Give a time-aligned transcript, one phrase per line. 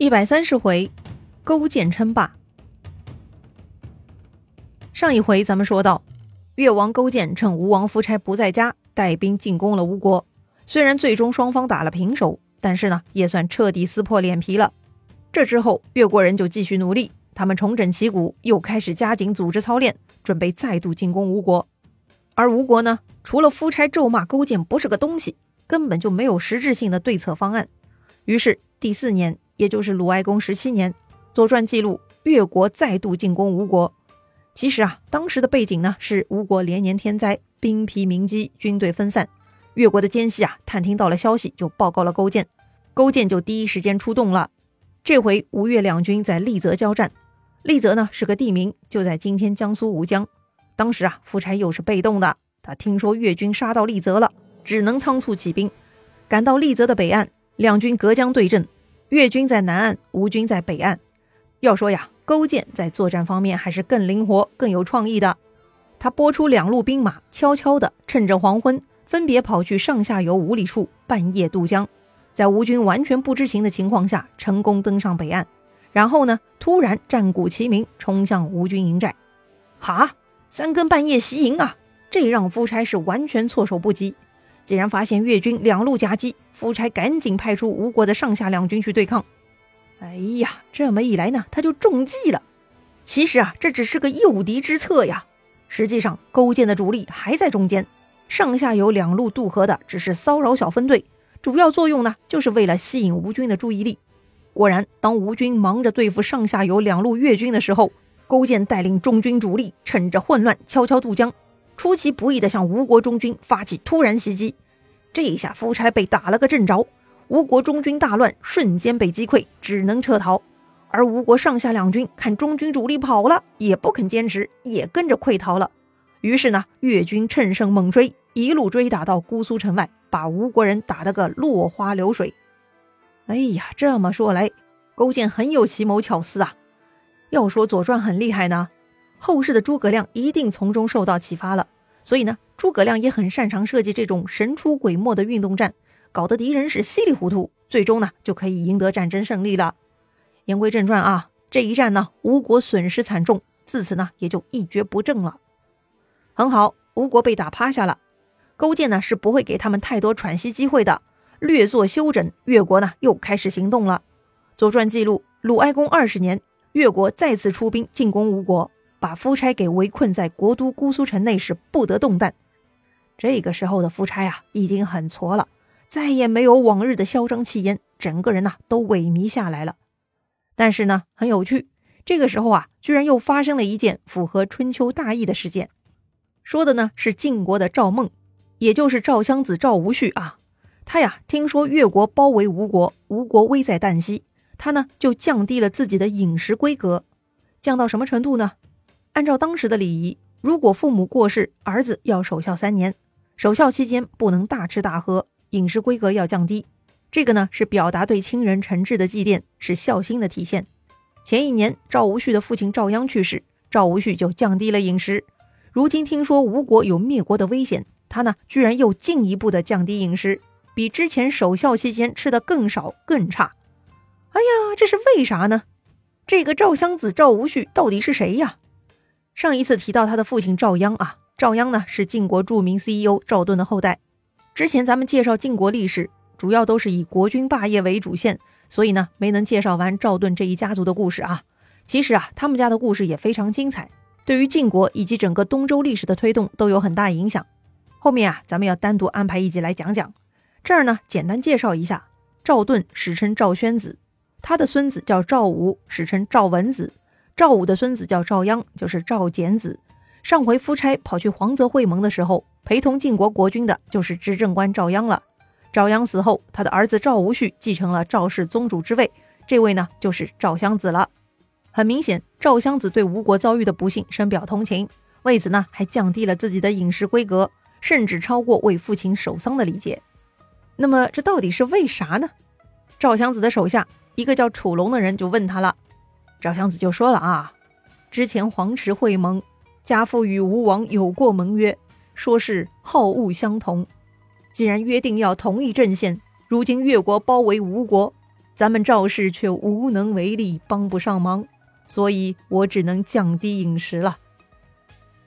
[0.00, 0.90] 一百三十回，
[1.44, 2.34] 勾践称霸。
[4.94, 6.02] 上一回咱们说到，
[6.54, 10.24] 越王勾践趁吴王夫差不在家，带兵进攻了吴国。
[10.64, 14.72] 虽然最终双方打了平手，但是呢，也算彻底撕破脸皮了。
[15.30, 19.94] 这之后，越国人就继续努力，他们重整旗鼓，又开始加紧组织操练，
[20.24, 21.68] 准备再度进攻吴国。
[22.34, 25.36] 而吴国呢，除了夫差咒骂勾践不是个东西，
[25.66, 27.68] 根本就没有实质性的对策方案。
[28.24, 29.36] 于是第四年。
[29.60, 30.90] 也就是鲁哀公十七年，
[31.34, 33.92] 《左传》记录越国再度进攻吴国。
[34.54, 39.28] 其实啊，当时的背景呢是吴国连年天灾，兵疲民饥，军队分散。
[39.74, 42.46] 越国的奸细啊，探听到了消息，就报告了勾践。
[42.94, 44.48] 勾践就第一时间出动了。
[45.04, 47.12] 这回吴越两军在利泽交战。
[47.62, 50.26] 利泽呢是个地名，就在今天江苏吴江。
[50.74, 54.30] 当时啊，夫差又是被动的，他听说越军杀到利泽了，
[54.64, 55.70] 只能仓促起兵，
[56.30, 58.66] 赶到利泽的北岸，两军隔江对阵。
[59.10, 61.00] 越军在南岸，吴军在北岸。
[61.58, 65.36] 要说呀，勾践在作战方面还是更灵活、更有创意的。
[65.98, 71.88] 他拨出两路兵马，悄悄地趁着黄昏，分别跑去上下游五里处，半夜渡江，
[72.34, 75.44] 在吴军完全不知情的情况下，成功登上北岸。
[75.90, 79.16] 然后呢，突然战鼓齐鸣，冲向吴军营寨。
[79.80, 80.12] 哈，
[80.50, 81.76] 三更半夜袭营啊！
[82.12, 84.14] 这让夫差是完全措手不及。
[84.64, 89.24] 竟然发现越军两路夹击，夫差赶紧派出吴国的上下两军去对抗。
[90.00, 92.42] 哎呀，这么一来呢，他就中计了。
[93.04, 95.24] 其实啊，这只是个诱敌之策呀。
[95.68, 97.86] 实际上，勾践的主力还在中间，
[98.28, 101.04] 上下游两路渡河的只是骚扰小分队，
[101.42, 103.98] 主要作用呢，就是为了吸引吴军的注意力。
[104.52, 107.92] 果然，当吴军忙着对付上下游两路越军的时候，
[108.26, 111.32] 勾践带领中军主力，趁着混乱悄悄渡江。
[111.80, 114.54] 出其不意地向吴国中军发起突然袭击，
[115.14, 116.86] 这一下夫差被打了个正着，
[117.28, 120.42] 吴国中军大乱，瞬间被击溃，只能撤逃。
[120.90, 125.70] 而吴国上下两军看中军主力跑了，也不肯坚持，也跟着溃逃了。
[126.20, 132.34] 于是呢，越军趁胜猛追，一路追打到姑苏城外，把吴国人打得个落花流水。
[133.26, 134.50] 哎呀，这么说来，
[134.94, 136.52] 勾践很有奇谋巧思啊！
[137.30, 138.68] 要说《左传》很厉害呢。
[139.22, 141.66] 后世的诸葛亮一定从中受到启发了，
[142.02, 145.74] 所以呢，诸葛亮也很擅长设计这种神出鬼没的运动战，
[146.12, 149.74] 搞得敌人是稀里糊涂，最终呢就可以赢得战争胜利了。
[150.46, 155.36] 言归正传啊，这一战呢，吴国损失惨重，自此呢也就一蹶不振了。
[156.32, 157.98] 很好，吴国被打趴下了，
[158.56, 161.02] 勾践呢是不会给他们太多喘息机会的，
[161.38, 164.02] 略作休整，越国呢又开始行动了。
[164.56, 166.40] 左传记录，鲁哀公二十年，
[166.72, 168.70] 越国再次出兵进攻吴国。
[169.00, 172.34] 把夫差给围困在国都姑苏城内，是不得动弹。
[173.18, 175.48] 这个时候的夫差啊，已经很挫了，
[175.88, 179.76] 再也没有往日的嚣张气焰，整个人呐都萎靡下来了。
[180.54, 181.68] 但是呢，很有趣，
[182.04, 185.70] 这个时候啊，居然又发生了一件符合春秋大义的事件。
[186.42, 188.10] 说的呢是晋国的赵孟，
[188.58, 190.38] 也就是赵襄子赵无恤啊。
[190.84, 194.24] 他呀，听说越国包围吴国，吴国危在旦夕，
[194.58, 197.04] 他呢就降低了自己的饮食规格，
[197.62, 198.52] 降到什么程度呢？
[199.12, 202.94] 按照当时的礼仪，如果父母过世，儿子要守孝三年，
[203.36, 206.66] 守孝期间不能大吃大喝，饮食规格要降低。
[207.10, 210.66] 这个呢是表达对亲人诚挚的祭奠，是孝心的体现。
[211.24, 215.24] 前一年赵无恤的父亲赵鞅去世，赵无恤就降低了饮食。
[215.72, 220.40] 如今听说吴国有灭国的危险，他呢居然又进一步的降低饮食，
[220.74, 223.50] 比之前守孝期间吃的更少更差。
[224.30, 225.64] 哎呀，这是为啥呢？
[226.26, 228.56] 这个赵襄子赵无恤到底是谁呀？
[229.34, 233.98] 上一次提到他的父亲赵鞅啊，赵鞅呢是晋国著名 CEO 赵盾的后代。
[234.54, 241.42] 之前咱们介绍晋国历史，主要都是以国君霸业为主线，所以呢没能介绍完赵盾这一家族的故事啊。
[241.86, 243.90] 其实啊，他们家的故事也非常精彩，
[244.26, 247.46] 对于晋国以及整个东周历史的推动都有很大影响。
[247.98, 250.12] 后面啊，咱们要单独安排一集来讲讲。
[250.62, 252.08] 这儿呢，简单介绍一下，
[252.44, 253.96] 赵盾史称赵宣子，
[254.42, 256.92] 他的孙子叫赵武，史称赵文子。
[257.36, 259.78] 赵武的孙子叫赵鞅，就是赵简子。
[260.22, 265.22] 上回夫差跑去黄泽会盟的时候，陪同晋国国君的就是执政官赵鞅了。
[265.72, 269.10] 赵鞅死后，他的儿子赵无恤继承了赵氏宗主之位，
[269.46, 271.08] 这位呢就是赵襄子了。
[271.70, 274.88] 很明显，赵襄子对吴国遭遇的不幸深表同情，
[275.22, 277.50] 为此呢还降低了自己的饮食规格，
[277.80, 280.02] 甚至超过为父亲守丧的礼节。
[280.76, 282.28] 那么这到底是为啥呢？
[282.98, 283.86] 赵襄子的手下
[284.16, 285.76] 一个叫楚龙的人就问他了。
[286.40, 287.52] 赵襄子就说了啊，
[288.10, 289.42] 之前黄池会盟，
[289.84, 291.76] 家父与吴王有过盟约，
[292.14, 293.86] 说是好恶相同。
[294.52, 298.12] 既然约定要同一阵线，如今越国包围吴国，
[298.54, 301.46] 咱们赵氏却无能为力，帮不上忙，
[301.86, 304.18] 所以我只能降低饮食了。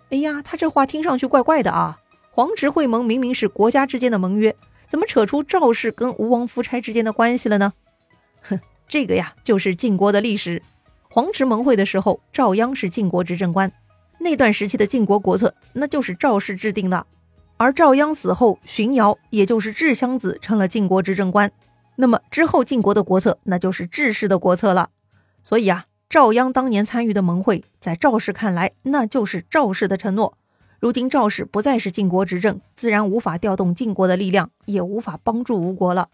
[0.09, 1.99] 哎呀，他这话听上去怪怪的啊！
[2.31, 4.55] 黄池会盟明明是国家之间的盟约，
[4.87, 7.73] 怎么扯出赵氏跟吴王夫差之间的关系了呢？
[8.41, 10.61] 哼，这个呀，就是晋国的历史。
[11.13, 13.71] 黄池盟会的时候，赵鞅是晋国执政官，
[14.17, 17.05] 那段时期的晋国国策，那就是赵氏制定的。
[17.55, 21.51] 而赵鞅死后，荀瑶也就是智襄子成了晋国执政官。
[21.97, 24.89] 那么之后晋国的国策，那就是智氏的国策了。
[25.43, 30.35] 所以啊，赵鞅当年参与的盟会，在赵氏看来，那就是赵氏的承诺。
[30.79, 36.09] 如今赵氏不再是晋国执政，自然无法调动晋国的力量，也无法帮助吴国了。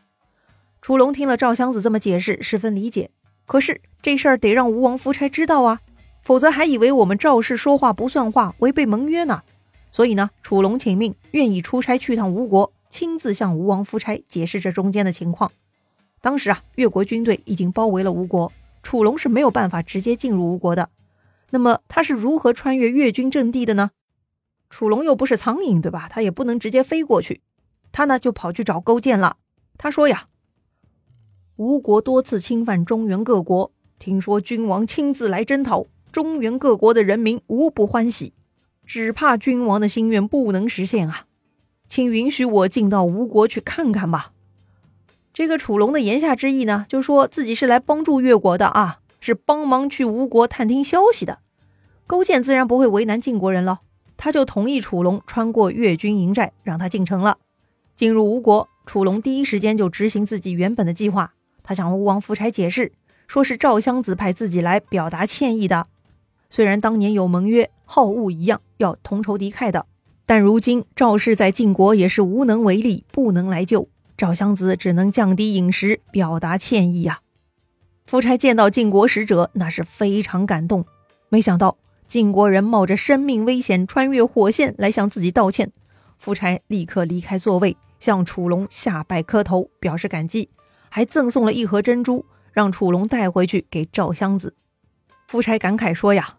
[0.82, 3.12] 楚龙听了赵襄子这么解释，十分理解。
[3.50, 5.80] 可是这事儿得让吴王夫差知道啊，
[6.22, 9.42] 否则还以为我们赵氏说话不算话，违背盟约呢。
[9.90, 15.52] 所以呢，楚龙请命，愿意出差去趟吴国，亲自向吴王夫差解释这中间的情况。
[16.22, 18.54] 当时啊，越国军队已经包围了吴国，
[18.84, 20.90] 楚龙是没有办法直接进入吴国的。
[21.50, 23.90] 那么他是如何穿越越军阵地的呢？
[24.70, 26.08] 楚龙又不是苍蝇，对吧？
[26.08, 27.42] 他也不能直接飞过去。
[27.92, 29.38] 他呢就跑去找勾践了。
[29.76, 30.28] 他说呀
[31.60, 33.70] ：“吴国多次侵犯中原各国，
[34.00, 38.32] 听说君王亲自来征讨，中原各国的人民无不欢喜。”
[38.88, 41.26] 只怕君王的心愿不能实现啊，
[41.90, 44.32] 请允许我进到吴国去看看吧。
[45.34, 51.40] 这个楚龙的言下之意呢，就说自己是来帮助越国的啊，是帮忙去吴国探听消息的。
[52.08, 53.82] 勾践自然不会为难晋国人了，
[54.16, 57.38] 他就同意楚龙穿过越军营寨，让他进城了。
[57.98, 61.34] 进入吴国，楚龙第一时间就执行自己原本的计划，
[61.70, 62.92] 他向吴王夫差解释，
[63.28, 65.86] 说是赵襄子派自己来表达歉意的。
[66.50, 69.86] 虽然当年有盟约，好恶一样要同仇敌忾的，
[70.26, 73.88] 但如今赵氏在晋国也是无能为力，不能来救
[74.18, 77.20] 赵襄子，只能降低饮食，表达歉意呀。
[78.08, 80.84] 夫差见到晋国使者，那是非常感动。
[81.30, 81.78] 没想到
[82.08, 85.72] 晋国人冒着生命危险穿越火线来向自己道歉，
[86.18, 90.50] 夫差立刻离开座位，向楚龙下拜磕头，表示感激，
[90.90, 94.56] 还赠送了一盒珍珠，让楚龙带回去给赵襄子。
[95.28, 96.36] 夫差感慨说呀。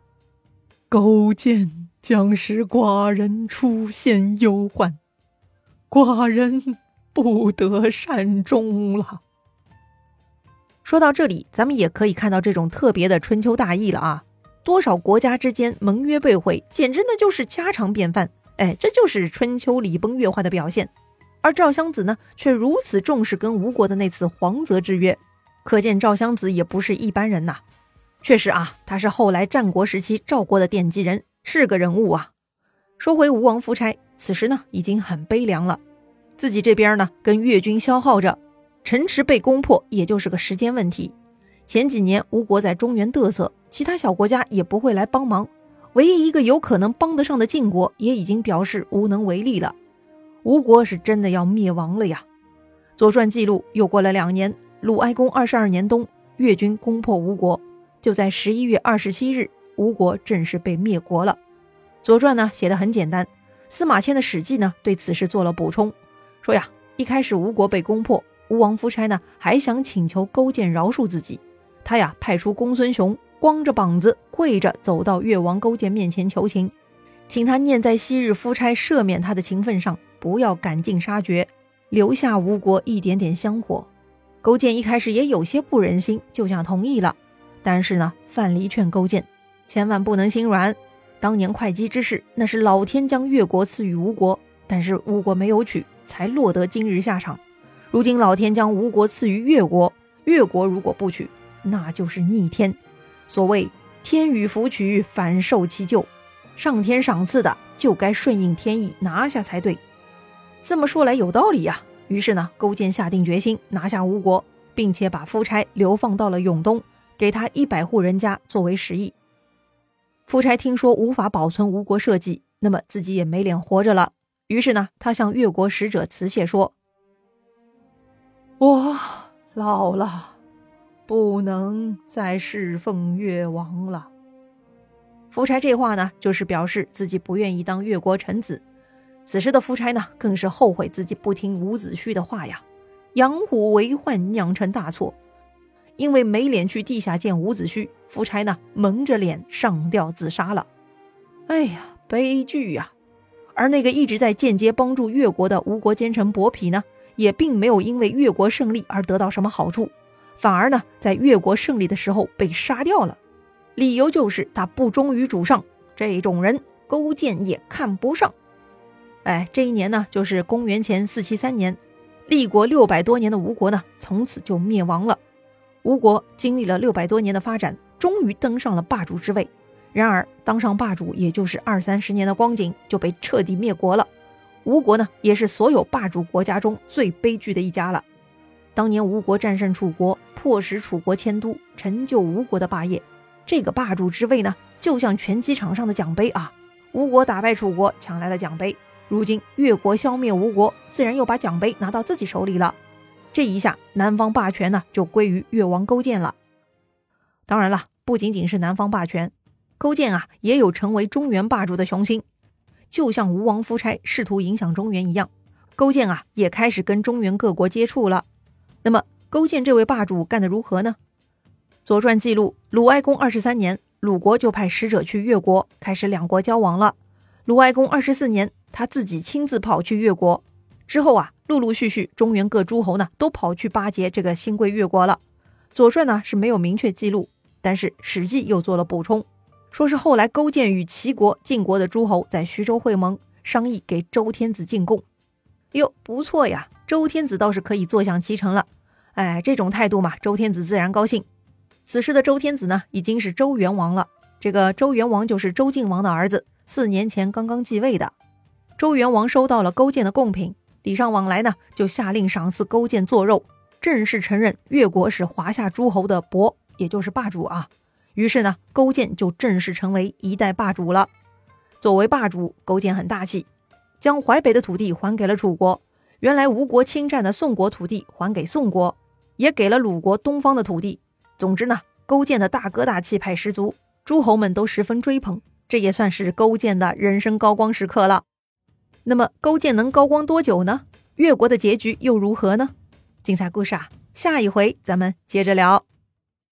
[0.89, 4.99] 勾践将使寡人出现忧患，
[5.89, 6.77] 寡人
[7.13, 9.21] 不得善终了。
[10.83, 14.25] 说到这里，咱们也可以看到这种特别的春秋大义了啊！
[14.65, 18.29] 多少国家之间盟约被毁，简直那就是家常便饭。
[18.57, 20.91] 哎，这就是春秋礼崩乐坏的表现。
[21.43, 25.19] 而赵襄子呢，却如此重视跟吴国的那次黄泽之约，
[25.65, 27.57] 可见赵襄子也不是一般人呐。
[28.23, 32.31] 确实啊，他是后来战国时期赵国的奠基人，是个人物啊。
[32.99, 35.81] 说回吴王夫差，此时呢已经很悲凉了，
[36.37, 38.39] 自己这边呢跟越军消耗着，
[38.85, 41.11] 城池被攻破也就是个时间问题。
[41.67, 45.49] 前几年吴国在中原嘚瑟，其他小国家也不会来帮忙，
[45.95, 49.75] 唯一一个有可能帮得上的晋国也已经表示无能为力了。
[50.43, 52.25] 吴国是真的要灭亡了呀！
[52.99, 56.07] 《左传》记录，又过了两年，鲁哀公二十二年冬，
[56.39, 57.61] 越军攻破吴国。
[58.01, 61.39] 就在十一月二十七日，吴国正式被灭国了。
[62.05, 63.27] 《左传》呢写的很简单，
[63.69, 65.93] 司马迁的《史记》呢对此事做了补充，
[66.41, 66.67] 说呀，
[66.97, 71.39] 一开始吴国被攻破，吴王夫差呢还想请求勾践饶恕自己，
[71.85, 76.71] 他呀派出公孙雄，光着膀子跪着走到越王勾践面前求情，
[77.29, 81.49] 请他念在昔日夫差赦免他的情分上，不要赶尽杀绝，
[81.89, 83.85] 留下吴国一点点香火。
[84.43, 87.17] 勾践一开始也有些不忍心，就想同意了。
[87.63, 89.25] 但是呢，范蠡劝勾践，
[89.67, 90.77] 千万不能心软。
[91.19, 97.39] 当年会稽之事，那是老天将越国赐予吴国，但是吴国没有取，才落得今日下场。
[97.91, 99.93] 如今老天将吴国赐予越国，
[100.25, 101.29] 越国如果不取，
[101.63, 102.75] 那就是逆天。
[103.29, 103.69] 所谓
[104.03, 106.07] 天与福取，反受其咎。
[106.57, 109.77] 上天赏赐的，就该顺应天意拿下才对。
[110.63, 111.81] 这么说来有道理呀。
[112.09, 116.83] 于是呢，勾践下定决心拿下吴国，并且把夫差流放到了永东。
[117.19, 119.13] 给他一百户人家作为食邑。
[120.25, 124.13] 夫差听说无法保存吴国社稷，那么自己也没脸活着了。
[124.47, 126.73] 于是呢，他向越国使者辞谢说
[128.57, 128.97] ：“我
[129.53, 130.37] 老了，
[131.07, 134.09] 不能再侍奉越王了。”
[135.29, 138.63] 夫差这话呢，就是表示自己不愿意当越国臣子。
[139.31, 142.61] 此时的夫差呢，更是后悔自己不听伍子胥的话呀，
[143.13, 145.15] 养虎为患，酿成大错。
[145.95, 150.67] 因为没脸去地下见伍子胥，夫差呢蒙着脸上吊自杀了。
[151.47, 152.91] 哎呀，悲剧呀！
[153.55, 156.83] 而那个一直在间接帮助越国的吴国奸臣伯嚭呢，
[157.15, 159.89] 也并没有因为越国胜利而得到什么好处，
[160.39, 163.17] 反而呢在越国胜利的时候被杀掉了，
[163.77, 165.63] 理由就是他不忠于主上，
[165.95, 166.59] 这种人
[166.89, 168.35] 勾践也看不上。
[169.25, 171.77] 哎，这一年呢就是公元前四七三年，
[172.27, 175.19] 立国六百多年的吴国呢从此就灭亡了。
[175.83, 179.49] 吴国经历了六百多年的发展，终于登上了霸主之位。
[179.93, 184.07] 然而，当上霸主也就是二三十年的光景，就被彻底灭国了。
[184.65, 188.05] 吴国呢，也是所有霸主国家中最悲剧的一家了。
[188.73, 193.03] 当年吴国战胜楚国，迫使楚国迁都，成就吴国的霸业。
[193.45, 196.53] 这个霸主之位呢，就像拳击场上的奖杯啊。
[196.93, 198.77] 吴国打败楚国，抢来了奖杯。
[199.11, 202.77] 如今越国消灭吴国，自然又把奖杯拿到自己手里了。
[203.33, 206.37] 这一下，南方霸权呢，就归于越王勾践了。
[207.45, 209.33] 当然了，不仅仅是南方霸权。
[209.79, 212.23] 勾践啊，也有成为中原霸主的雄心，
[212.89, 215.29] 就像吴王夫差试图影响中原一样，
[215.75, 218.27] 勾践啊也开始跟中原各国接触了。
[218.85, 220.95] 那么，勾践这位霸主干得如何呢？
[221.83, 226.95] 《左传》记录，鲁哀公二十三年，鲁国就派使者去越国，开始两国交往了。
[227.45, 230.43] 鲁哀公二十四年，他自己亲自跑去越国，
[230.87, 235.21] 之后啊，陆陆续续中原各诸侯呢都跑去巴结这个新贵越国了。
[235.75, 237.29] 《左传》呢是没有明确记录，
[237.61, 239.23] 但是《史记》又做了补充。
[239.71, 245.03] 说是后来勾践与齐国、晋国的诸侯在徐州会盟，商议给周天子进贡。
[245.73, 248.65] 哟，不错呀，周天子倒是可以坐享其成了。
[249.13, 251.23] 哎，这种态度嘛，周天子自然高兴。
[251.85, 254.09] 此时的周天子呢，已经是周元王了。
[254.41, 258.15] 这个周元王就是周敬王的儿子，四年前刚刚继位的。
[258.81, 263.45] 周元王收到了勾践的贡品，礼尚往来呢，就下令赏赐勾践做肉，
[263.79, 267.69] 正式承认越国是华夏诸侯的伯，也就是霸主啊。
[268.15, 271.11] 于是呢，勾践就正式成为一代霸主了。
[271.79, 273.45] 作为霸主，勾践很大气，
[274.01, 275.83] 将淮北的土地还给了楚国，
[276.21, 278.97] 原来吴国侵占的宋国土地还给宋国，
[279.37, 280.99] 也给了鲁国东方的土地。
[281.37, 283.75] 总之呢，勾践的大哥大气派十足，
[284.07, 288.23] 诸侯们都十分追捧，这也算是勾践的人生高光时刻了。
[289.05, 290.83] 那么，勾践能高光多久呢？
[291.17, 292.71] 越国的结局又如何呢？
[293.23, 295.85] 精彩故事啊，下一回咱们接着聊。